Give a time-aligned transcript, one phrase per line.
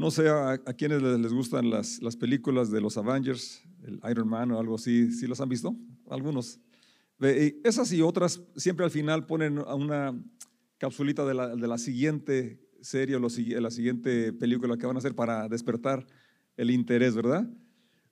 [0.00, 4.50] No sé a, quienes les, gustan las, las, películas de los Avengers, el Iron Man
[4.50, 5.76] o algo así, ¿sí las han visto?
[6.08, 6.58] Algunos.
[7.20, 10.18] Esas y otras siempre al final ponen una
[10.78, 15.14] capsulita de la, de la siguiente serie o la siguiente película que van a hacer
[15.14, 16.06] para despertar
[16.56, 17.46] el interés, ¿verdad?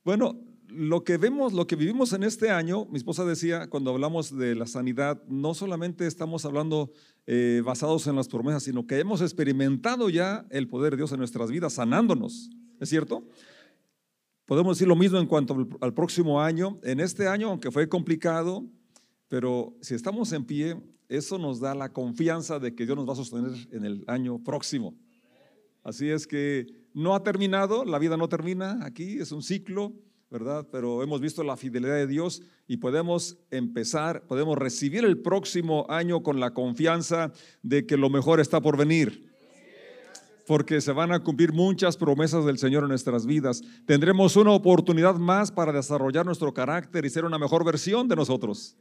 [0.05, 0.39] Bueno,
[0.69, 4.55] lo que vemos, lo que vivimos en este año, mi esposa decía, cuando hablamos de
[4.55, 6.93] la sanidad, no solamente estamos hablando
[7.27, 11.18] eh, basados en las promesas, sino que hemos experimentado ya el poder de Dios en
[11.18, 12.50] nuestras vidas, sanándonos,
[12.81, 13.27] ¿es cierto?
[14.45, 16.79] Podemos decir lo mismo en cuanto al próximo año.
[16.82, 18.64] En este año, aunque fue complicado,
[19.29, 23.12] pero si estamos en pie, eso nos da la confianza de que Dios nos va
[23.12, 24.95] a sostener en el año próximo.
[25.82, 29.93] Así es que no ha terminado, la vida no termina aquí, es un ciclo
[30.31, 30.67] ¿verdad?
[30.71, 36.23] Pero hemos visto la fidelidad de Dios y podemos empezar, podemos recibir el próximo año
[36.23, 39.27] con la confianza de que lo mejor está por venir.
[40.47, 43.62] Porque se van a cumplir muchas promesas del Señor en nuestras vidas.
[43.87, 48.77] Tendremos una oportunidad más para desarrollar nuestro carácter y ser una mejor versión de nosotros.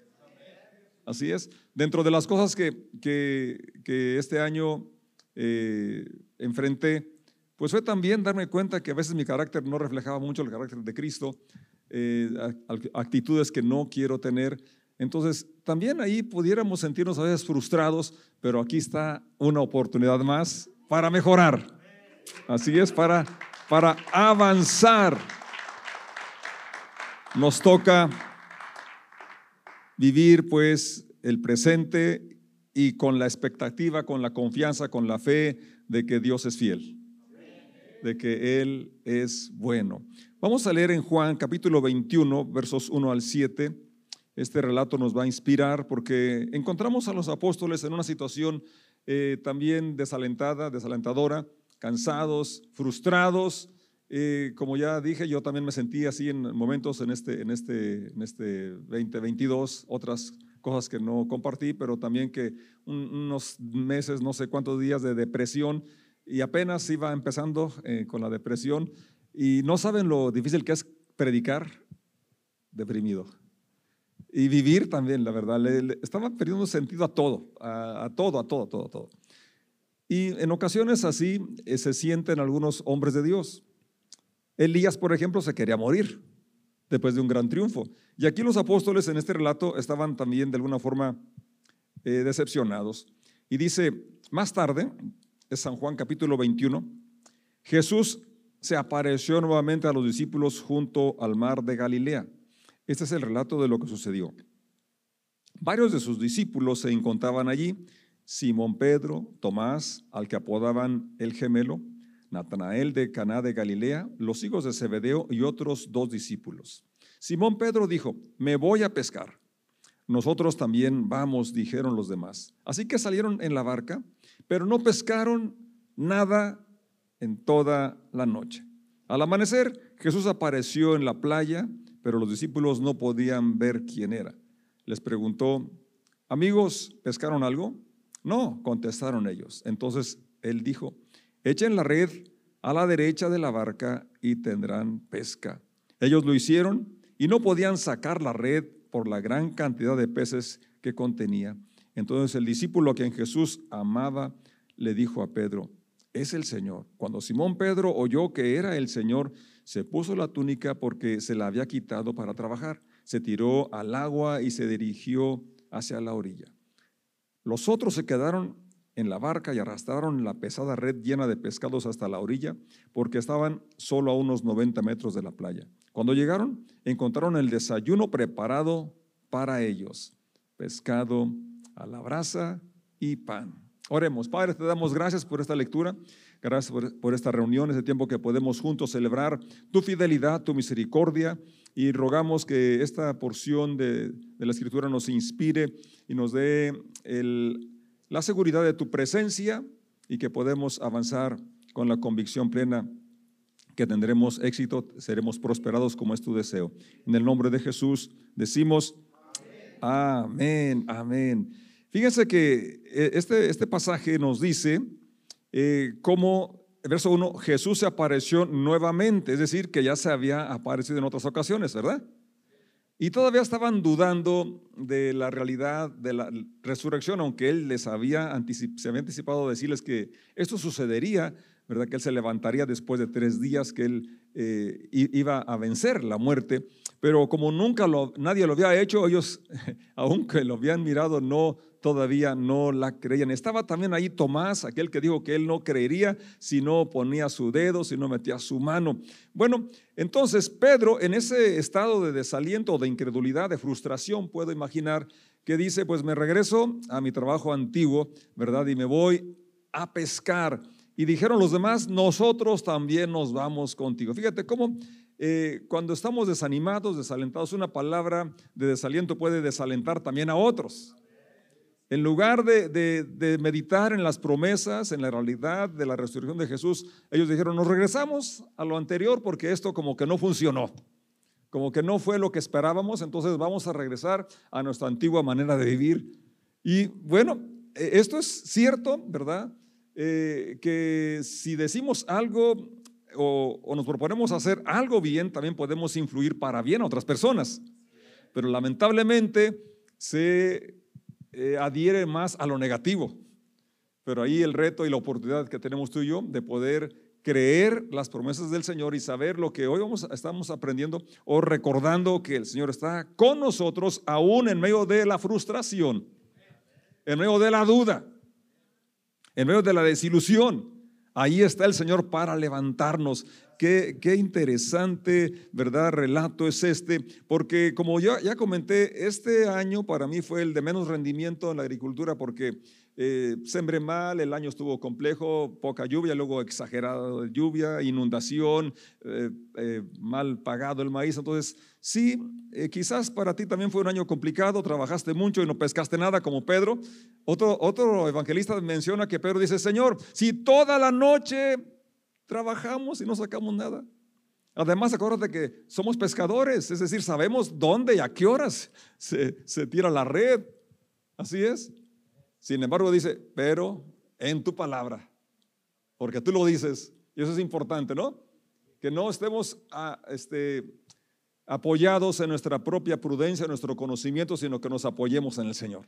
[1.06, 1.50] Así es.
[1.73, 4.86] Dentro de las cosas que, que, este año
[5.36, 6.06] eh,
[6.38, 7.17] enfrenté,
[7.58, 10.77] pues fue también darme cuenta que a veces mi carácter no reflejaba mucho el carácter
[10.77, 11.36] de Cristo,
[11.89, 12.30] eh,
[12.94, 14.64] actitudes que no quiero tener.
[14.99, 21.09] Entonces, también ahí pudiéramos sentirnos a veces frustrados, pero aquí está una oportunidad más para
[21.09, 21.66] mejorar.
[22.47, 23.25] Así es, para,
[23.67, 25.17] para avanzar.
[27.33, 28.08] Nos toca
[29.97, 32.38] vivir pues el presente
[32.75, 36.97] y con la expectativa, con la confianza, con la fe de que Dios es fiel
[38.03, 40.06] de que Él es bueno.
[40.40, 43.72] Vamos a leer en Juan capítulo 21, versos 1 al 7.
[44.36, 48.64] Este relato nos va a inspirar porque encontramos a los apóstoles en una situación
[49.06, 51.48] eh, también desalentada, desalentadora,
[51.80, 53.70] cansados, frustrados.
[54.09, 58.09] Eh, como ya dije, yo también me sentí así en momentos en este, en este,
[58.14, 62.54] en este 2022, otras cosas que no compartí, pero también que
[62.86, 65.83] unos meses, no sé cuántos días de depresión
[66.27, 68.92] y apenas iba empezando eh, con la depresión
[69.33, 71.83] y no saben lo difícil que es predicar
[72.71, 73.26] deprimido.
[74.30, 75.60] Y vivir también, la verdad.
[75.60, 79.10] Le, estaba perdiendo sentido a todo, a, todo, a todo, a todo, todo.
[80.10, 83.64] Y en ocasiones así eh, se sienten algunos hombres de Dios.
[84.58, 86.21] Elías, por ejemplo, se quería morir
[86.89, 87.88] después de un gran triunfo.
[88.17, 91.17] Y aquí los apóstoles en este relato estaban también de alguna forma
[92.04, 93.08] eh, decepcionados.
[93.49, 93.92] Y dice,
[94.32, 94.92] más tarde,
[95.49, 96.83] es San Juan capítulo 21,
[97.63, 98.21] Jesús
[98.59, 102.27] se apareció nuevamente a los discípulos junto al mar de Galilea.
[102.85, 104.33] Este es el relato de lo que sucedió.
[105.59, 107.85] Varios de sus discípulos se encontraban allí,
[108.25, 111.79] Simón Pedro, Tomás, al que apodaban el gemelo,
[112.29, 116.83] Natanael de Caná de Galilea, los hijos de Zebedeo y otros dos discípulos.
[117.19, 119.39] Simón Pedro dijo, me voy a pescar.
[120.08, 122.53] Nosotros también vamos, dijeron los demás.
[122.65, 124.03] Así que salieron en la barca
[124.47, 125.55] pero no pescaron
[125.95, 126.65] nada
[127.19, 128.63] en toda la noche.
[129.07, 131.68] Al amanecer, Jesús apareció en la playa,
[132.03, 134.35] pero los discípulos no podían ver quién era.
[134.85, 135.69] Les preguntó,
[136.30, 137.75] amigos, ¿pescaron algo?
[138.24, 139.62] No, contestaron ellos.
[139.65, 140.94] Entonces él dijo,
[141.44, 142.09] echen la red
[142.62, 145.62] a la derecha de la barca y tendrán pesca.
[146.00, 150.59] Ellos lo hicieron y no podían sacar la red por la gran cantidad de peces
[150.81, 151.57] que contenía.
[151.97, 154.31] Entonces el discípulo a quien Jesús amaba
[154.75, 155.71] le dijo a Pedro,
[156.13, 156.85] es el Señor.
[156.95, 159.33] Cuando Simón Pedro oyó que era el Señor,
[159.63, 162.83] se puso la túnica porque se la había quitado para trabajar.
[163.03, 166.45] Se tiró al agua y se dirigió hacia la orilla.
[167.44, 168.56] Los otros se quedaron
[168.94, 172.56] en la barca y arrastraron la pesada red llena de pescados hasta la orilla,
[172.94, 175.68] porque estaban solo a unos 90 metros de la playa.
[175.94, 178.94] Cuando llegaron, encontraron el desayuno preparado
[179.31, 180.13] para ellos,
[180.57, 181.33] pescado
[181.77, 182.60] a la brasa
[183.00, 183.54] y pan.
[183.89, 185.95] Oremos, Padre, te damos gracias por esta lectura,
[186.42, 189.39] gracias por, esta reunión, ese tiempo que podemos juntos celebrar
[189.71, 191.39] tu fidelidad, tu misericordia,
[191.74, 195.74] y rogamos que esta porción de, la Escritura nos inspire
[196.07, 196.74] y nos dé
[198.09, 199.63] la seguridad de tu presencia
[200.09, 201.38] y que podemos avanzar
[201.74, 202.89] con la convicción plena
[203.75, 206.71] que tendremos éxito, seremos prosperados como es tu deseo.
[207.06, 208.95] En el nombre de Jesús decimos,
[209.79, 211.66] amén, amén.
[211.89, 214.81] Fíjense que eh, este, este pasaje nos dice
[215.51, 220.98] eh, cómo, verso 1, Jesús se apareció nuevamente, es decir, que ya se había aparecido
[220.98, 222.04] en otras ocasiones, ¿verdad?
[223.00, 226.31] Y todavía estaban dudando de la realidad de la
[226.63, 228.31] resurrección, aunque él les había,
[228.75, 231.34] se anticipado decirles que esto sucedería
[231.68, 231.88] ¿verdad?
[231.88, 236.18] Que él se levantaría después de tres días, que él eh, iba a vencer la
[236.18, 236.68] muerte.
[237.00, 237.86] Pero como nunca
[238.18, 239.42] nadie lo había hecho, ellos,
[239.95, 241.57] aunque lo habían mirado, no
[241.94, 243.31] todavía no la creían.
[243.31, 247.50] Estaba también ahí Tomás, aquel que dijo que él no creería si no ponía su
[247.50, 249.00] dedo, si no metía su mano.
[249.34, 255.07] Bueno, entonces Pedro en ese estado de desaliento, de incredulidad, de frustración, puedo imaginar
[255.45, 258.68] que dice, pues me regreso a mi trabajo antiguo, ¿verdad?
[258.68, 259.38] Y me voy
[259.72, 260.62] a pescar.
[260.98, 264.13] Y dijeron los demás, nosotros también nos vamos contigo.
[264.13, 264.78] Fíjate cómo
[265.18, 270.94] eh, cuando estamos desanimados, desalentados, una palabra de desaliento puede desalentar también a otros.
[271.89, 276.86] En lugar de, meditar en las promesas, en la realidad de la resurrección de Jesús,
[277.12, 280.74] ellos dijeron, nos regresamos a lo anterior porque esto como que no funcionó,
[281.50, 285.56] como que no fue lo que esperábamos, entonces vamos a regresar a nuestra antigua manera
[285.56, 286.19] de vivir.
[286.62, 287.39] Y bueno,
[287.74, 289.54] e, esto es cierto, ¿verdad?
[289.95, 292.69] Eh, que si decimos algo
[293.16, 297.62] o nos proponemos hacer algo bien, también podemos influir para bien a otras personas.
[298.34, 299.63] Pero lamentablemente
[299.98, 300.76] se
[301.31, 303.13] eh, adhiere más a lo negativo.
[304.03, 306.95] Pero ahí el reto y la oportunidad que tenemos tú y yo de poder
[307.27, 312.24] creer las promesas del Señor y saber lo que hoy vamos, estamos aprendiendo o recordando
[312.24, 316.07] que el Señor está con nosotros aún en medio de la frustración,
[317.06, 318.06] en medio de la duda,
[319.35, 320.76] en medio de la desilusión.
[321.19, 323.25] Ahí está el Señor para levantarnos.
[323.57, 325.91] Qué, qué, interesante, ¿verdad?
[325.91, 330.61] Relato es este, porque como ya, ya comenté, este año para mí fue el de
[330.61, 332.59] menos rendimiento en la agricultura porque
[332.99, 338.73] eh, sembré mal, el año estuvo complejo, poca lluvia, luego exagerada lluvia, inundación,
[339.05, 341.15] eh, eh, mal pagado el maíz.
[341.15, 342.17] Entonces, sí,
[342.71, 346.44] quizás para ti también fue un año complicado, trabajaste mucho y no pescaste nada como
[346.44, 346.79] Pedro.
[347.23, 351.57] Otro, otro evangelista menciona que Pedro dice, Señor, si toda la noche
[352.25, 353.85] trabajamos y no sacamos nada.
[354.55, 359.67] Además, acuérdate que somos pescadores, es decir, sabemos dónde y a qué horas se, se
[359.67, 360.43] tira la red.
[361.15, 361.71] Así es.
[362.39, 363.84] Sin embargo, dice, pero
[364.19, 365.10] en tu palabra,
[365.98, 368.19] porque tú lo dices, y eso es importante, ¿no?
[368.80, 370.63] Que no estemos ah, este,
[371.48, 375.88] apoyados en nuestra propia prudencia, en nuestro conocimiento, sino que nos apoyemos en el Señor.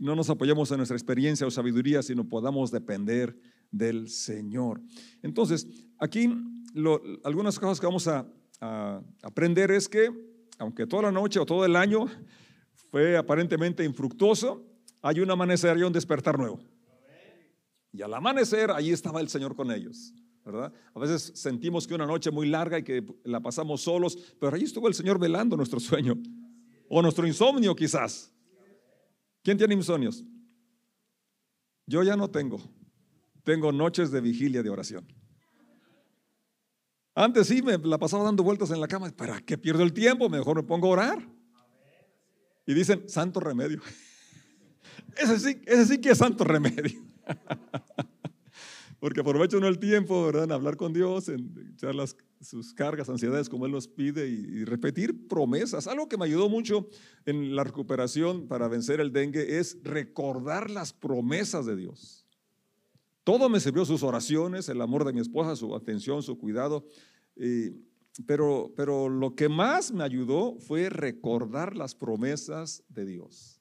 [0.00, 3.38] No nos apoyemos en nuestra experiencia o sabiduría, sino podamos depender
[3.70, 4.80] del Señor.
[5.22, 5.66] Entonces,
[5.98, 6.28] aquí
[7.22, 8.26] algunas cosas que vamos a,
[9.22, 10.10] aprender es que,
[10.58, 12.04] aunque toda la noche o todo el año
[12.90, 14.69] fue aparentemente infructuoso,
[15.02, 16.60] hay un amanecer y un despertar nuevo.
[17.92, 20.14] Y al amanecer, ahí estaba el Señor con ellos.
[20.44, 20.72] ¿verdad?
[20.94, 24.64] A veces sentimos que una noche muy larga y que la pasamos solos, pero ahí
[24.64, 26.14] estuvo el Señor velando nuestro sueño
[26.88, 28.32] o nuestro insomnio quizás.
[29.42, 30.24] ¿Quién tiene insomnios?
[31.86, 32.60] Yo ya no tengo
[33.50, 35.06] tengo noches de vigilia de oración.
[37.14, 39.10] Antes sí me la pasaba dando vueltas en la cama.
[39.10, 40.28] ¿Para qué pierdo el tiempo?
[40.28, 41.28] Mejor me pongo a orar.
[42.66, 43.80] Y dicen, santo remedio.
[45.16, 47.02] Ese sí, ese sí que es santo remedio.
[49.00, 50.44] Porque aprovecha uno el tiempo, ¿verdad?
[50.44, 54.34] En hablar con Dios, en echar las, sus cargas, ansiedades como Él nos pide y,
[54.34, 55.86] y, repetir promesas.
[55.86, 56.86] Algo que me ayudó mucho
[57.24, 62.26] en la recuperación para vencer el dengue es recordar las promesas de Dios.
[63.24, 66.84] Todo me sirvió sus oraciones, el amor de mi esposa, su atención, su cuidado.
[68.26, 73.59] pero, pero lo que más me ayudó fue recordar las promesas de Dios.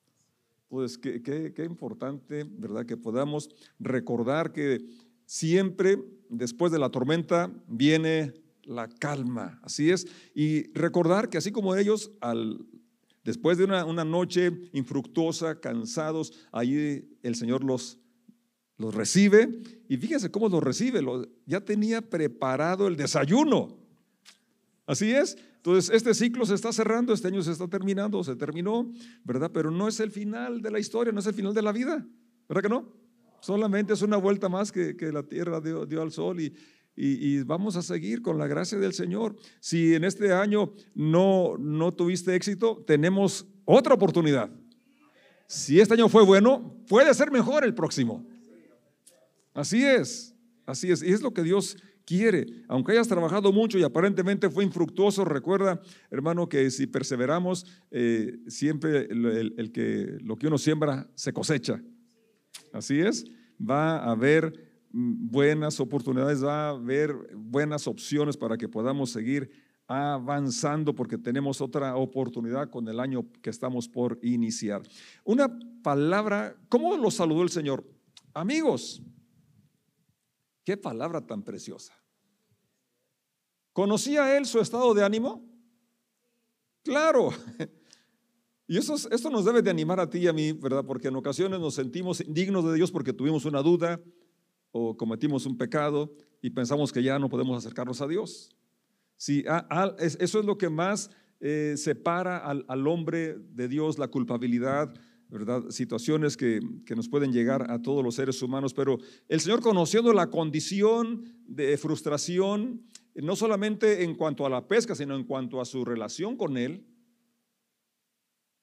[0.69, 2.85] Pues qué, qué, importante, ¿verdad?
[2.85, 3.49] Que podamos
[3.79, 4.79] recordar que
[5.25, 5.97] siempre
[6.29, 8.33] después de la tormenta viene
[8.63, 9.59] la calma.
[9.63, 10.07] Así es.
[10.33, 12.65] Y recordar que así como ellos, al,
[13.23, 17.99] después de una, una noche infructuosa, cansados, ahí el Señor los
[18.79, 21.01] los recibe y fíjense cómo los recibe.
[21.45, 23.77] ya tenía preparado el desayuno.
[24.89, 25.37] Así es.
[25.57, 28.91] Entonces, este ciclo se está cerrando, este año se está terminando, se terminó,
[29.23, 29.51] ¿verdad?
[29.53, 32.03] Pero no es el final de la historia, no es el final de la vida,
[32.47, 32.91] ¿verdad que no?
[33.39, 36.55] Solamente es una vuelta más que, la tierra dio, al sol y,
[36.95, 39.35] y, vamos a seguir con la gracia del Señor.
[39.59, 44.49] Si en este año no, no tuviste éxito, tenemos otra oportunidad.
[45.45, 48.25] Si este año fue bueno, puede ser mejor el próximo.
[49.53, 50.33] Así es,
[50.65, 51.03] así es.
[51.03, 51.77] Y es lo que Dios
[52.09, 52.47] quiere.
[52.67, 59.07] Aunque hayas trabajado mucho y aparentemente fue infructuoso, recuerda, hermano, que si perseveramos, eh, siempre
[59.11, 61.79] el, que lo que uno siembra se cosecha.
[62.73, 63.25] Así es.
[63.61, 64.51] Va a haber
[64.91, 69.51] mm, buenas oportunidades, va a haber buenas opciones para que podamos seguir
[69.85, 74.81] avanzando porque tenemos otra oportunidad con el año que estamos por iniciar.
[75.23, 75.47] Una
[75.83, 77.85] palabra, ¿cómo lo saludó el Señor?
[78.33, 79.03] Amigos.
[80.63, 81.98] Qué palabra tan preciosa.
[83.79, 85.41] ¿Conocía él su estado de ánimo?
[86.83, 87.29] Claro.
[88.67, 90.85] Y eso, esto nos debe de animar a ti y a mí, ¿verdad?
[90.85, 93.99] Porque en ocasiones nos sentimos indignos de Dios porque tuvimos una duda
[94.71, 98.51] o cometimos un pecado y pensamos que ya no podemos acercarnos a Dios.
[99.17, 99.43] Sí,
[99.97, 101.09] eso es lo que más
[101.39, 104.93] eh, separa al, al, hombre de Dios, la culpabilidad,
[105.29, 105.67] ¿verdad?
[105.69, 110.13] Situaciones que, que, nos pueden llegar a todos los seres humanos, pero el Señor conociendo
[110.13, 112.83] la condición de frustración,
[113.15, 116.85] no solamente en cuanto a la pesca, sino en cuanto a su relación con Él,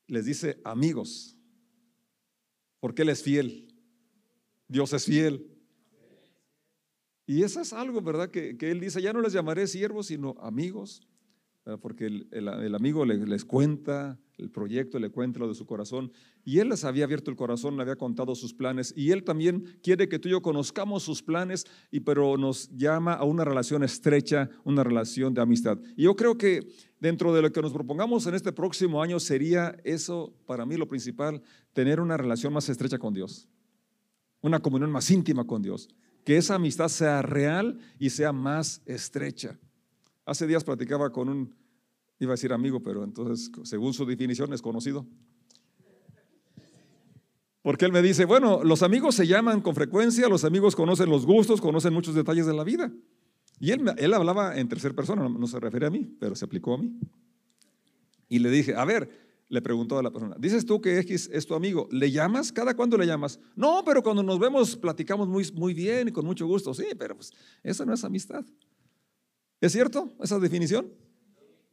[0.06, 1.36] les dice amigos,
[2.80, 3.74] porque Él es fiel,
[4.68, 5.52] Dios es fiel.
[7.26, 8.30] Y eso es algo, ¿verdad?
[8.30, 11.02] Que, Él dice, ya no les llamaré siervos, sino amigos,
[11.80, 16.12] porque el, amigo les, cuenta el proyecto, le cuenta lo de su corazón,
[16.44, 19.78] y Él les había abierto el corazón, le había contado sus planes, y Él también
[19.82, 23.82] quiere que tú y yo conozcamos sus planes, y pero nos llama a una relación
[23.82, 25.78] estrecha, una relación de amistad.
[25.96, 26.68] Y yo creo que
[27.00, 30.88] dentro de lo que nos propongamos en este próximo año sería eso, para mí lo
[30.88, 33.48] principal, tener una relación más estrecha con Dios,
[34.40, 35.88] una comunión más íntima con Dios,
[36.24, 39.58] que esa amistad sea real y sea más estrecha.
[40.24, 41.54] Hace días platicaba con un,
[42.18, 45.06] iba a decir amigo, pero entonces según su definición es conocido.
[47.66, 51.26] Porque él me dice, bueno, los amigos se llaman con frecuencia, los amigos conocen los
[51.26, 52.92] gustos, conocen muchos detalles de la vida.
[53.58, 56.74] Y él, él hablaba en tercera persona, no, se refiere a mí, pero se aplicó
[56.74, 56.96] a mí.
[58.28, 59.10] Y le dije, a ver,
[59.48, 62.52] le preguntó a la persona, dices tú que X es tu amigo, ¿le llamas?
[62.52, 63.40] ¿Cada cuándo le llamas?
[63.56, 66.72] No, pero cuando nos vemos platicamos muy, muy bien y con mucho gusto.
[66.72, 67.32] Sí, pero pues
[67.64, 68.44] esa no es amistad.
[69.60, 70.92] ¿Es cierto esa definición?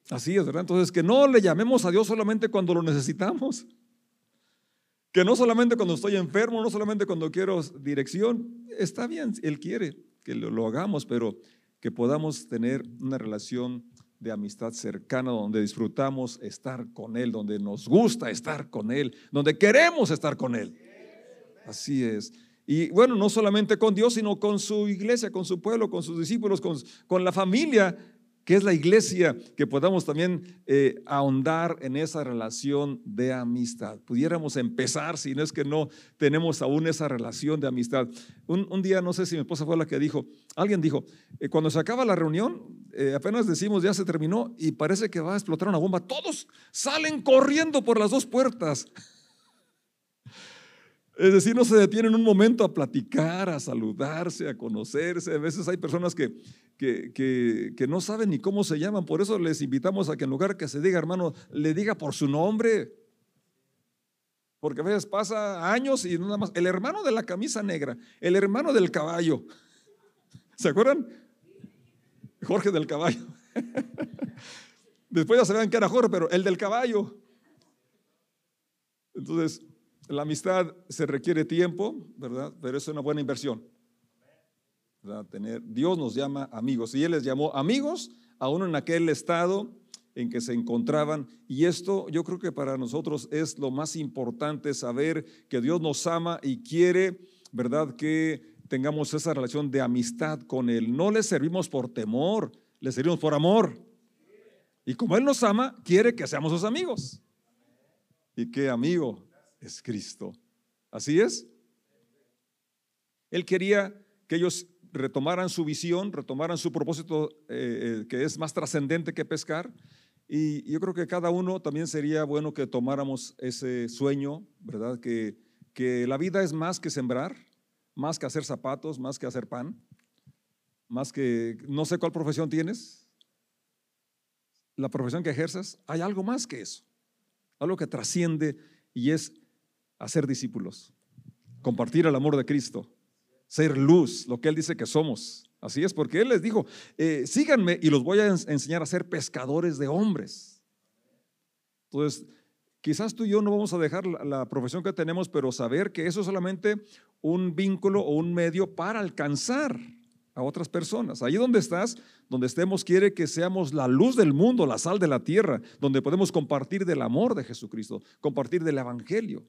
[0.10, 0.62] Así es, ¿verdad?
[0.62, 3.66] Entonces, que no le llamemos a Dios solamente cuando lo necesitamos.
[5.12, 8.66] Que no solamente cuando estoy enfermo, no solamente cuando quiero dirección.
[8.78, 11.38] Está bien, Él quiere que lo hagamos, pero
[11.80, 13.84] que podamos tener una relación
[14.20, 19.58] de amistad cercana donde disfrutamos estar con Él, donde nos gusta estar con Él, donde
[19.58, 20.74] queremos estar con Él.
[21.66, 22.32] Así es.
[22.66, 26.18] Y bueno, no solamente con Dios, sino con su iglesia, con su pueblo, con sus
[26.18, 27.98] discípulos, con, con la familia
[28.46, 34.00] que es la iglesia, que podamos también eh, ahondar en esa relación de amistad.
[34.00, 38.08] Pudiéramos empezar, si no es que no tenemos aún esa relación de amistad.
[38.48, 41.06] Un, día, no sé si mi esposa fue la que dijo, alguien dijo,
[41.40, 42.62] eh, cuando se acaba la reunión,
[42.94, 46.48] eh, apenas decimos ya se terminó y parece que va a explotar una bomba, todos
[46.72, 48.88] salen corriendo por las dos puertas.
[51.16, 55.34] Es decir, no se detienen un momento a platicar, a saludarse, a conocerse.
[55.34, 56.34] A veces hay personas que,
[56.78, 59.06] que, que, no saben ni cómo se llaman.
[59.06, 62.16] Por eso les invitamos a que en lugar que se diga hermano, le diga por
[62.16, 62.96] su nombre.
[64.60, 66.52] Porque a veces pasa años y nada más.
[66.56, 69.46] El hermano de la camisa negra, el hermano del caballo.
[70.56, 71.08] ¿Se acuerdan?
[72.42, 73.22] Jorge del caballo.
[75.10, 77.16] Después ya se vean que era Jorge, pero el del caballo.
[79.14, 79.62] Entonces,
[80.16, 82.54] la amistad se requiere tiempo, ¿verdad?
[82.62, 83.64] Pero es una buena inversión.
[85.30, 89.70] Tener, Dios nos llama amigos y Él les llamó amigos aún en aquel estado
[90.16, 91.28] en que se encontraban.
[91.48, 96.08] Y esto yo creo que para nosotros es lo más importante, saber que Dios nos
[96.08, 97.20] ama y quiere,
[97.52, 97.96] ¿verdad?
[97.96, 100.96] Que tengamos esa relación de amistad con Él.
[100.96, 103.78] No le servimos por temor, le servimos por amor.
[104.86, 107.22] Y como Él nos ama, quiere que seamos sus amigos.
[108.36, 109.22] ¿Y qué amigo?
[109.66, 110.34] Es Cristo.
[110.92, 111.48] Así es.
[113.32, 118.54] Él quería que ellos retomaran su visión, retomaran su propósito eh, eh, que es más
[118.54, 119.74] trascendente que pescar.
[120.28, 125.00] Y yo creo que cada uno también sería bueno que tomáramos ese sueño, ¿verdad?
[125.00, 125.38] Que,
[125.74, 127.36] que la vida es más que sembrar,
[127.96, 129.80] más que hacer zapatos, más que hacer pan,
[130.88, 133.10] más que, no sé cuál profesión tienes,
[134.76, 136.84] la profesión que ejerzas, hay algo más que eso,
[137.60, 138.58] algo que trasciende
[138.94, 139.32] y es
[140.04, 140.94] hacer discípulos,
[141.62, 142.90] compartir el amor de Cristo,
[143.48, 145.50] ser luz, lo que Él dice que somos.
[145.62, 146.66] Así es, porque Él les dijo,
[146.98, 150.62] eh, síganme y los voy a enseñar a ser pescadores de hombres.
[151.86, 152.26] Entonces,
[152.82, 156.06] quizás tú y yo no vamos a dejar la, profesión que tenemos, pero saber que
[156.06, 156.84] eso es solamente
[157.22, 159.80] un vínculo o un medio para alcanzar
[160.36, 161.22] a otras personas.
[161.22, 161.96] Ahí donde estás,
[162.28, 166.02] donde estemos, quiere que seamos la luz del mundo, la sal de la tierra, donde
[166.02, 169.44] podemos compartir del amor de Jesucristo, compartir del Evangelio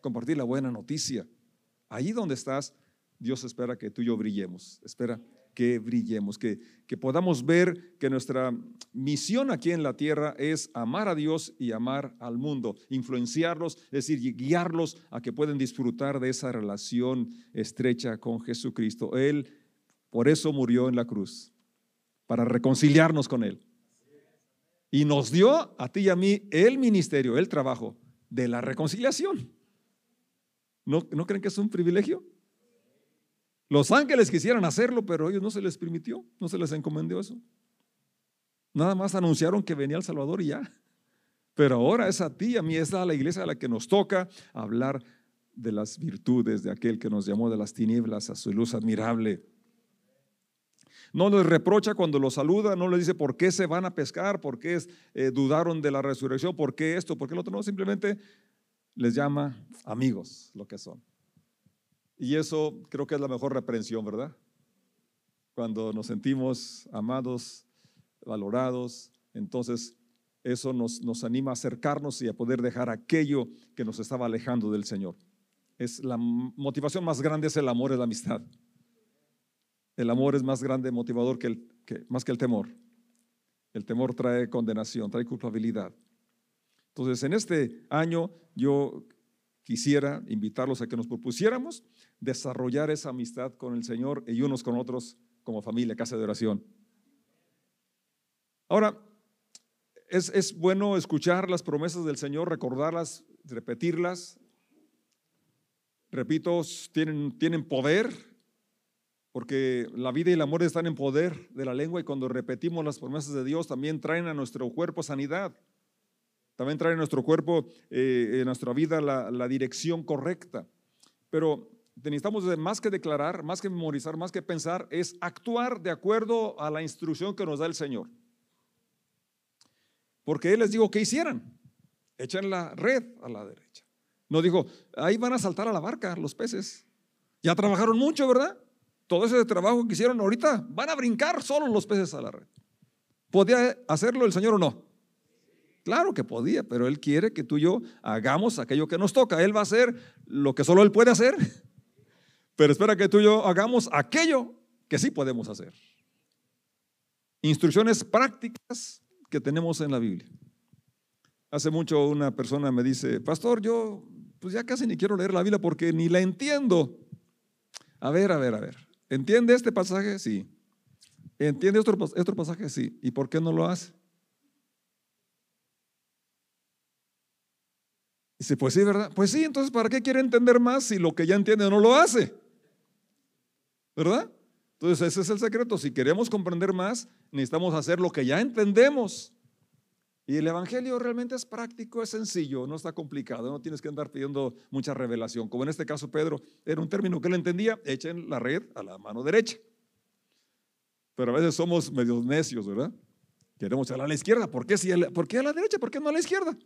[0.00, 1.26] compartir la buena noticia.
[1.88, 2.74] Ahí donde estás,
[3.18, 5.20] Dios espera que tú y yo brillemos, espera
[5.54, 8.56] que brillemos, que, que podamos ver que nuestra
[8.92, 14.06] misión aquí en la tierra es amar a Dios y amar al mundo, influenciarlos, es
[14.06, 19.16] decir, guiarlos a que puedan disfrutar de esa relación estrecha con Jesucristo.
[19.16, 19.48] Él
[20.10, 21.52] Por eso murió en la cruz,
[22.26, 23.60] para reconciliarnos con Él.
[24.90, 27.96] Y nos dio a ti y a mí el ministerio, el trabajo
[28.30, 29.57] de la reconciliación.
[30.88, 32.24] ¿No, ¿No creen que es un privilegio?
[33.68, 37.38] Los ángeles quisieran hacerlo, pero ellos no se les permitió, no se les encomendó eso.
[38.72, 40.62] Nada más anunciaron que venía el Salvador y ya.
[41.52, 43.86] Pero ahora es a ti, a mí es a la iglesia a la que nos
[43.86, 45.04] toca hablar
[45.54, 49.44] de las virtudes de aquel que nos llamó de las tinieblas a su luz admirable.
[51.12, 54.40] No les reprocha cuando los saluda, no les dice por qué se van a pescar,
[54.40, 54.78] por qué
[55.12, 57.52] eh, dudaron de la resurrección, por qué esto, por qué lo otro.
[57.52, 58.18] No, simplemente
[58.98, 61.00] les llama amigos, lo que son.
[62.18, 64.36] Y eso creo que es la mejor reprensión, ¿verdad?
[65.54, 67.64] Cuando nos sentimos amados,
[68.26, 69.94] valorados, entonces
[70.42, 74.68] eso nos, nos anima a acercarnos y a poder dejar aquello que nos estaba alejando
[74.72, 75.14] del Señor.
[75.78, 78.42] Es la motivación más grande es el amor, es la amistad.
[79.96, 82.68] El amor es más grande motivador que el, que, más que el temor.
[83.72, 85.94] El temor trae condenación, trae culpabilidad.
[86.98, 89.06] Entonces, en este año yo
[89.62, 91.84] quisiera invitarlos a que nos propusiéramos
[92.18, 96.64] desarrollar esa amistad con el Señor y unos con otros como familia, casa de oración.
[98.68, 99.00] Ahora,
[100.08, 104.40] es, es bueno escuchar las promesas del Señor, recordarlas, repetirlas.
[106.10, 108.12] Repito, tienen, tienen poder,
[109.30, 112.84] porque la vida y el amor están en poder de la lengua y cuando repetimos
[112.84, 115.54] las promesas de Dios también traen a nuestro cuerpo sanidad.
[116.58, 120.66] También traen a nuestro cuerpo, eh, en nuestra vida, la, dirección correcta.
[121.30, 126.60] Pero necesitamos más que declarar, más que memorizar, más que pensar, es actuar de acuerdo
[126.60, 128.10] a la instrucción que nos da el Señor.
[130.24, 131.58] Porque Él les dijo que hicieran.
[132.18, 133.84] Echen la red a la derecha.
[134.28, 136.84] No dijo, ahí van a saltar a la barca los peces.
[137.42, 138.58] Ya trabajaron mucho, ¿verdad?
[139.08, 142.46] todo ese trabajo que hicieron ahorita, van a brincar solo los peces a la red.
[143.30, 144.87] ¿Podía hacerlo el Señor o no?
[145.88, 149.42] Claro que podía, pero Él quiere que tú y yo hagamos aquello que nos toca.
[149.42, 151.34] Él va a hacer lo que solo Él puede hacer,
[152.56, 154.52] pero espera que tú y yo hagamos aquello
[154.86, 155.72] que sí podemos hacer.
[157.40, 160.28] Instrucciones prácticas que tenemos en la Biblia.
[161.50, 164.04] Hace mucho una persona me dice, pastor, yo
[164.40, 166.98] pues ya casi ni quiero leer la Biblia porque ni la entiendo.
[167.98, 168.76] A ver, a ver, a ver.
[169.08, 170.18] ¿Entiende este pasaje?
[170.18, 170.46] Sí.
[171.38, 172.68] ¿Entiende otro, otro pasaje?
[172.68, 172.98] Sí.
[173.00, 173.94] ¿Y por qué no lo hace?
[178.38, 179.10] Dice, pues sí, ¿verdad?
[179.14, 181.94] Pues sí, entonces ¿para qué quiere entender más si lo que ya entiende no lo
[181.94, 182.32] hace?
[183.96, 184.30] ¿Verdad?
[184.74, 185.76] Entonces ese es el secreto.
[185.76, 189.32] Si queremos comprender más, necesitamos hacer lo que ya entendemos.
[190.24, 194.12] Y el Evangelio realmente es práctico, es sencillo, no está complicado, no tienes que andar
[194.12, 195.48] pidiendo mucha revelación.
[195.48, 198.82] Como en este caso Pedro, era un término que él entendía, echen la red a
[198.82, 199.56] la mano derecha.
[201.16, 202.92] Pero a veces somos medios necios, ¿verdad?
[203.58, 204.48] Queremos echarla a la izquierda.
[204.48, 205.78] ¿Por qué, si ¿Por qué a la derecha?
[205.78, 206.56] ¿Por qué no a la izquierda?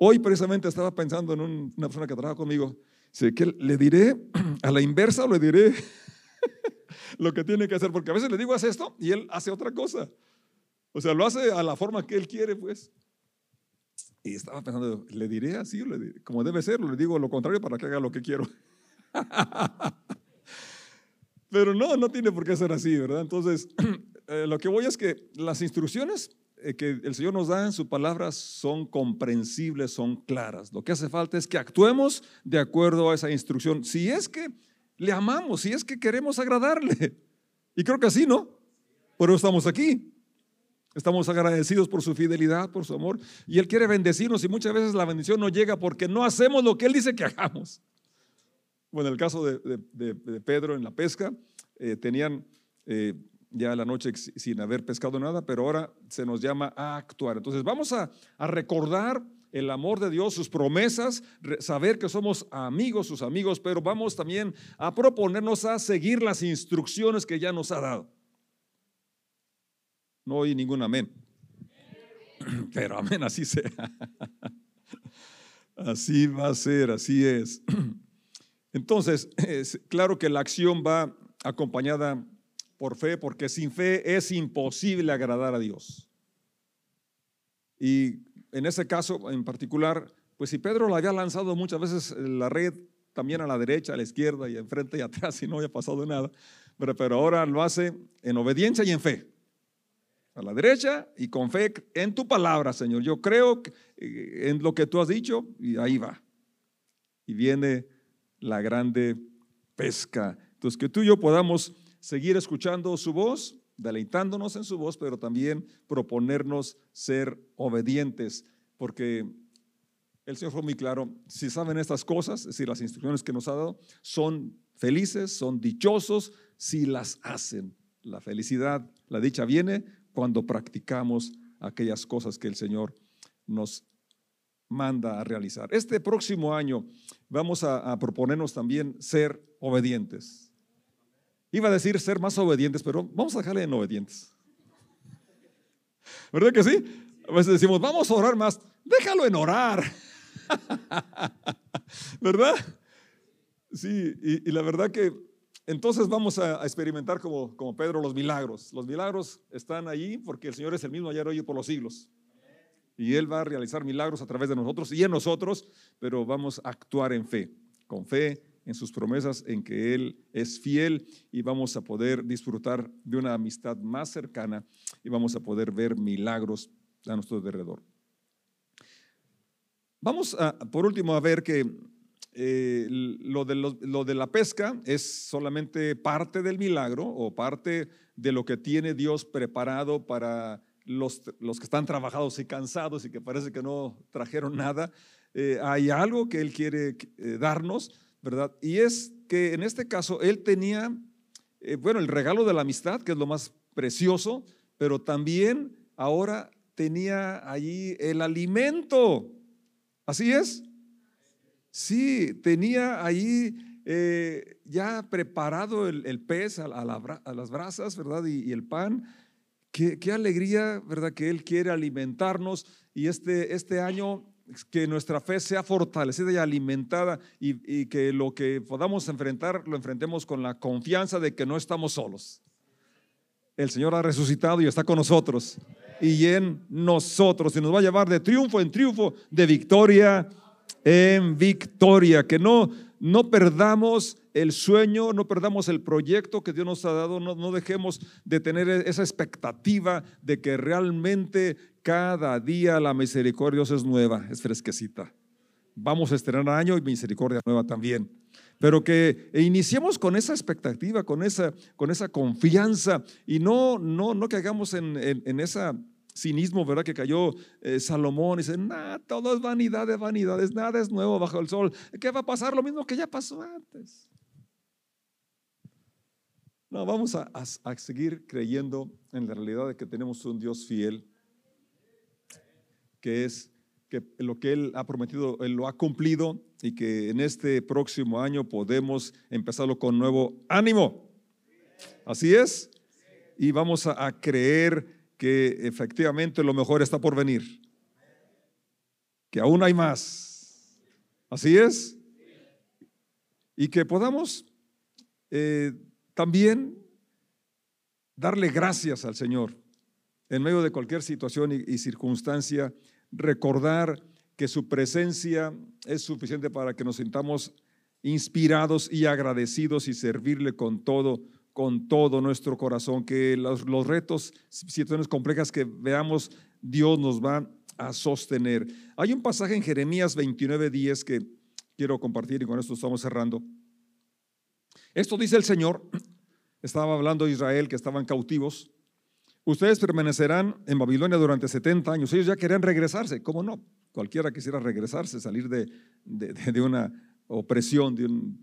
[0.00, 2.78] Hoy precisamente estaba pensando en una persona que trabaja conmigo.
[3.12, 4.16] Dice, ¿qué le diré
[4.62, 5.74] a la inversa o le diré
[7.18, 7.90] lo que tiene que hacer?
[7.90, 10.08] Porque a veces le digo, haz esto y él hace otra cosa.
[10.92, 12.92] O sea, lo hace a la forma que él quiere, pues.
[14.22, 15.82] Y estaba pensando, ¿le diré así?
[16.22, 18.46] como debe ser, le digo lo contrario para que haga lo que quiero.
[21.50, 23.22] Pero no, no tiene por qué ser así, ¿verdad?
[23.22, 23.68] Entonces,
[24.28, 26.30] eh, lo que voy es que las instrucciones
[26.76, 30.72] que el Señor nos da en su palabra son comprensibles, son claras.
[30.72, 33.84] Lo que hace falta es que actuemos de acuerdo a esa instrucción.
[33.84, 34.48] Si es que
[34.96, 37.16] le amamos, si es que queremos agradarle.
[37.76, 38.48] Y creo que así, ¿no?
[39.18, 40.12] Pero estamos aquí.
[40.94, 43.20] Estamos agradecidos por su fidelidad, por su amor.
[43.46, 46.76] Y Él quiere bendecirnos y muchas veces la bendición no llega porque no hacemos lo
[46.76, 47.80] que Él dice que hagamos.
[48.90, 51.32] Bueno, en el caso de, Pedro en la pesca,
[51.78, 52.44] eh, tenían
[52.86, 53.14] eh,
[53.50, 57.38] ya la noche sin haber pescado nada, pero ahora se nos llama a actuar.
[57.38, 61.22] Entonces vamos a, a recordar el amor de Dios, sus promesas,
[61.60, 67.24] saber que somos amigos, sus amigos, pero vamos también a proponernos a seguir las instrucciones
[67.24, 68.10] que ya nos ha dado.
[70.24, 71.10] No oí ningún amén.
[72.74, 73.70] Pero amén, así sea.
[75.74, 77.62] Así va a ser, así es.
[78.72, 82.26] Entonces, es claro que la acción va acompañada
[82.78, 86.08] por fe, porque sin fe es imposible agradar a Dios.
[87.78, 88.20] Y
[88.52, 92.74] en ese caso en particular, pues si Pedro la había lanzado muchas veces la red
[93.12, 96.06] también a la derecha, a la izquierda y enfrente y atrás y no había pasado
[96.06, 96.30] nada,
[96.78, 99.26] pero, pero ahora lo hace en obediencia y en fe
[100.38, 103.02] a la derecha y con fe en tu palabra, Señor.
[103.02, 103.60] Yo creo
[103.96, 106.22] eh, en lo que tú has dicho y ahí va.
[107.26, 107.86] Y viene
[108.38, 109.16] la grande
[109.74, 110.38] pesca.
[110.52, 111.74] Entonces, que tú y yo podamos
[112.08, 118.46] seguir escuchando su voz, deleitándonos en su voz, pero también proponernos ser obedientes,
[118.78, 119.30] porque
[120.24, 123.46] el Señor fue muy claro, si saben estas cosas, es decir, las instrucciones que nos
[123.46, 127.76] ha dado, son felices, son dichosos si las hacen.
[128.00, 132.94] La felicidad, la dicha viene cuando practicamos aquellas cosas que el Señor
[133.46, 133.84] nos
[134.70, 135.68] manda a realizar.
[135.74, 136.86] Este próximo año
[137.28, 140.47] vamos a, a proponernos también ser obedientes.
[141.50, 144.32] Iba a decir ser más obedientes, pero vamos a dejarle en obedientes.
[146.32, 146.84] ¿Verdad que sí?
[147.28, 149.84] A veces decimos, vamos a orar más, déjalo en orar.
[152.20, 152.54] ¿Verdad?
[153.72, 155.12] Sí, y, la verdad que
[155.66, 158.72] entonces vamos a, experimentar como, como Pedro los milagros.
[158.72, 161.66] Los milagros están allí porque el Señor es el mismo ayer, hoy y por los
[161.66, 162.08] siglos.
[162.96, 166.60] Y Él va a realizar milagros a través de nosotros y en nosotros, pero vamos
[166.64, 167.50] a actuar en fe,
[167.86, 172.90] con fe en sus promesas, en que Él es fiel y vamos a poder disfrutar
[173.02, 174.62] de una amistad más cercana
[175.02, 176.70] y vamos a poder ver milagros
[177.06, 177.82] a nuestro alrededor.
[180.02, 181.64] Vamos a, por último a ver que
[182.34, 188.32] eh, lo, de lo, de la pesca es solamente parte del milagro o parte de
[188.32, 193.22] lo que tiene Dios preparado para los, los que están trabajados y cansados y que
[193.22, 194.92] parece que no trajeron nada.
[195.32, 197.94] Eh, hay algo que Él quiere eh, darnos
[198.60, 200.90] Y es que en este caso él tenía,
[201.60, 204.44] eh, bueno, el regalo de la amistad, que es lo más precioso,
[204.76, 209.30] pero también ahora tenía allí el alimento.
[210.06, 210.62] ¿Así es?
[211.70, 218.24] Sí, tenía allí eh, ya preparado el, pez a, las brasas, ¿verdad?
[218.24, 219.04] Y, el pan.
[219.70, 221.12] Qué, qué, alegría, ¿verdad?
[221.12, 222.66] Que Él quiere alimentarnos.
[222.94, 224.24] Y este, este año
[224.70, 230.26] que nuestra fe sea fortalecida y alimentada y, que lo que podamos enfrentar lo enfrentemos
[230.26, 232.42] con la confianza de que no estamos solos.
[233.56, 235.58] El Señor ha resucitado y está con nosotros
[236.00, 240.28] y en nosotros y nos va a llevar de triunfo en triunfo, de victoria
[240.84, 246.84] en victoria, que no no perdamos el sueño, no perdamos el proyecto que Dios nos
[246.84, 251.56] ha dado, no, no, dejemos de tener esa expectativa de que realmente
[251.88, 255.10] cada día la misericordia es nueva, es fresquecita.
[255.74, 258.10] Vamos a estrenar año y misericordia nueva también.
[258.58, 264.28] Pero que iniciemos con esa expectativa, con esa, con esa confianza y no, no, no
[264.28, 265.74] caigamos en, en, en esa
[266.14, 266.84] cinismo, ¿verdad?
[266.84, 267.30] Que cayó
[267.62, 271.48] eh, Salomón y dice, nada, todo es vanidad de vanidades, nada es nuevo bajo el
[271.48, 271.72] sol.
[271.98, 272.54] ¿Qué va a pasar?
[272.54, 274.10] Lo mismo que ya pasó antes.
[276.68, 281.07] No, vamos a, a seguir creyendo en la realidad de que tenemos un Dios fiel,
[283.00, 283.50] que es
[283.88, 288.20] que lo que Él ha prometido, Él lo ha cumplido y que en este próximo
[288.20, 291.08] año podemos empezarlo con nuevo ánimo.
[292.04, 292.70] Así es.
[293.38, 297.62] Y vamos a, creer que efectivamente lo mejor está por venir,
[299.30, 300.76] que aún hay más.
[301.30, 301.96] Así es.
[303.56, 304.44] Y que podamos
[305.30, 305.72] eh,
[306.14, 306.76] también
[308.16, 309.56] darle gracias al Señor
[310.28, 312.72] en medio de cualquier situación y, circunstancia,
[313.10, 314.02] recordar
[314.36, 315.52] que su presencia
[315.86, 317.54] es suficiente para que nos sintamos
[318.02, 321.20] inspirados y agradecidos y servirle con todo
[321.58, 326.30] con todo nuestro corazón, que los, retos, situaciones complejas que veamos,
[326.62, 328.64] Dios nos va a sostener.
[328.96, 331.20] Hay un pasaje en Jeremías 29, 10 que
[331.76, 333.42] quiero compartir y con esto estamos cerrando.
[334.94, 335.82] Esto dice el Señor,
[336.62, 338.70] estaba hablando de Israel que estaban cautivos.
[339.48, 342.12] Ustedes permanecerán en Babilonia durante 70 años.
[342.12, 343.58] Ellos ya querían regresarse, ¿cómo no?
[343.92, 345.66] Cualquiera quisiera regresarse, salir de,
[346.04, 346.92] de una
[347.28, 348.38] opresión, de un,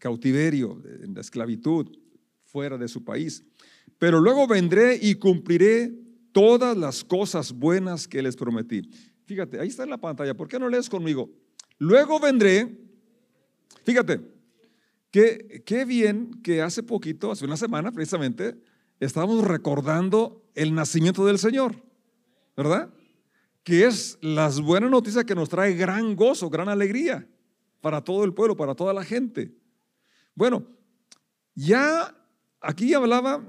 [0.00, 1.96] cautiverio, en la esclavitud,
[2.42, 3.44] fuera de su país.
[3.98, 5.92] Pero luego vendré y cumpliré
[6.32, 8.82] todas las cosas buenas que les prometí.
[9.26, 10.34] Fíjate, ahí está en la pantalla.
[10.34, 11.30] ¿Por qué no lees conmigo?
[11.78, 12.76] Luego vendré.
[13.84, 14.22] Fíjate,
[15.12, 18.56] qué, qué bien que hace poquito, hace una semana precisamente,
[19.00, 21.76] estábamos recordando el nacimiento del Señor,
[22.56, 22.92] ¿verdad?
[23.62, 27.28] Que es las buenas noticias que nos trae gran gozo, gran alegría
[27.80, 29.54] para todo el pueblo, para toda la gente.
[30.34, 30.66] Bueno,
[31.54, 32.14] ya
[32.60, 33.44] aquí hablaba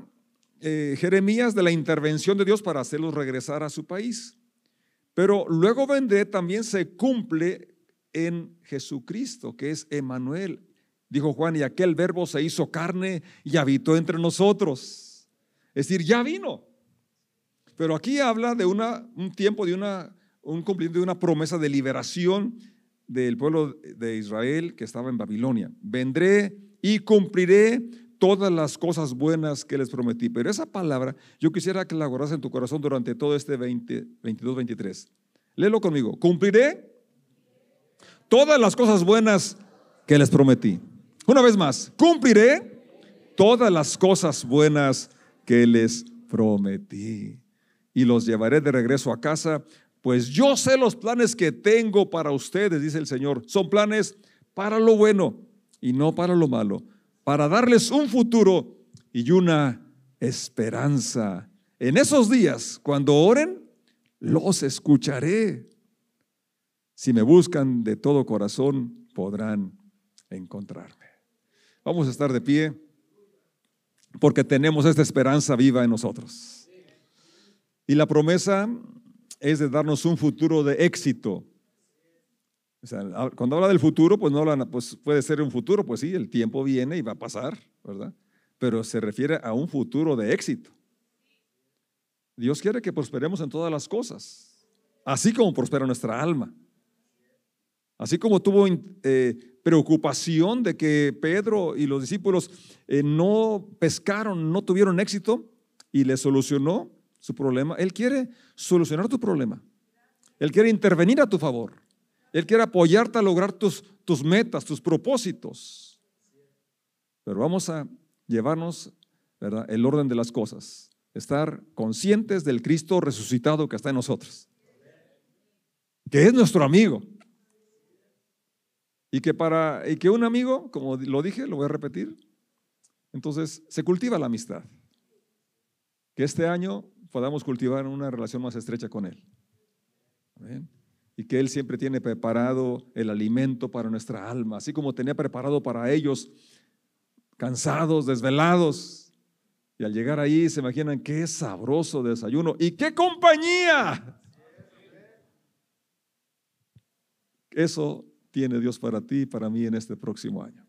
[0.61, 4.37] eh, Jeremías de la intervención de Dios para hacerlos regresar a su país.
[5.13, 7.75] Pero luego vendré también se cumple
[8.13, 10.65] en Jesucristo, que es Emanuel.
[11.09, 15.08] Dijo Juan, y aquel verbo se hizo carne y habitó entre nosotros.
[15.73, 16.63] Es decir, ya vino.
[17.75, 21.69] Pero aquí habla de una, un tiempo, de una, un cumplimiento de una promesa de
[21.69, 22.59] liberación
[23.07, 25.71] del pueblo de Israel que estaba en Babilonia.
[25.81, 27.81] Vendré y cumpliré
[28.19, 30.29] todas las cosas buenas que les prometí.
[30.29, 34.05] Pero esa palabra yo quisiera que la guardas en tu corazón durante todo este 20,
[34.21, 35.07] 22, 23.
[35.55, 36.17] Léelo conmigo.
[36.19, 36.89] Cumpliré
[38.27, 39.57] todas las cosas buenas
[40.05, 40.79] que les prometí.
[41.25, 42.79] Una vez más, cumpliré
[43.35, 45.09] todas las cosas buenas
[45.49, 47.41] que les prometí.
[47.91, 49.65] Y los llevaré de regreso a casa,
[49.99, 53.41] pues yo sé los planes que tengo para ustedes, dice el Señor.
[53.47, 54.15] Son planes
[54.53, 55.41] para lo bueno
[55.81, 56.83] y no para lo malo,
[57.23, 58.77] para darles un futuro
[59.11, 61.49] y una esperanza.
[61.79, 63.67] En esos días, cuando oren,
[64.19, 65.67] los escucharé.
[66.93, 69.75] Si me buscan de todo corazón, podrán
[70.29, 71.07] encontrarme.
[71.83, 72.88] Vamos a estar de pie
[74.19, 76.67] porque tenemos esta esperanza viva en nosotros.
[77.85, 78.69] Y la promesa
[79.39, 81.43] es de darnos un futuro de éxito.
[83.35, 86.29] cuando habla del futuro, pues no habla, pues puede ser un futuro, pues sí, el
[86.29, 88.13] tiempo viene y va a pasar, ¿verdad?
[88.57, 90.71] Pero se refiere a un futuro de éxito.
[92.35, 94.65] Dios quiere que prosperemos en todas las cosas,
[95.03, 96.53] así como prospera nuestra alma.
[97.99, 98.65] Así como tuvo
[99.03, 102.49] eh, preocupación de que Pedro y los discípulos
[102.87, 105.45] eh, no pescaron, no tuvieron éxito
[105.91, 107.75] y le solucionó su problema.
[107.75, 109.61] Él quiere solucionar tu problema.
[110.39, 111.73] Él quiere intervenir a tu favor.
[112.31, 115.99] Él quiere apoyarte a lograr tus, tus metas, tus propósitos.
[117.25, 117.85] Pero vamos a
[118.27, 118.93] llevarnos
[119.41, 119.65] ¿verdad?
[119.69, 120.89] el orden de las cosas.
[121.13, 124.47] Estar conscientes del Cristo resucitado que está en nosotros.
[126.09, 127.01] Que es nuestro amigo
[129.11, 132.17] y que para y que un amigo, como lo dije, lo voy a repetir,
[133.11, 134.63] entonces se cultiva la amistad.
[136.15, 139.23] Que este año podamos cultivar una relación más estrecha con Él.
[141.15, 145.61] Y que Él siempre tiene preparado el alimento para nuestra alma, así como tenía preparado
[145.61, 146.29] para ellos,
[147.37, 149.11] cansados, desvelados.
[149.77, 154.21] Y al llegar ahí se imaginan qué sabroso desayuno y qué compañía.
[157.51, 160.68] Eso tiene Dios para ti y para mí en este próximo año.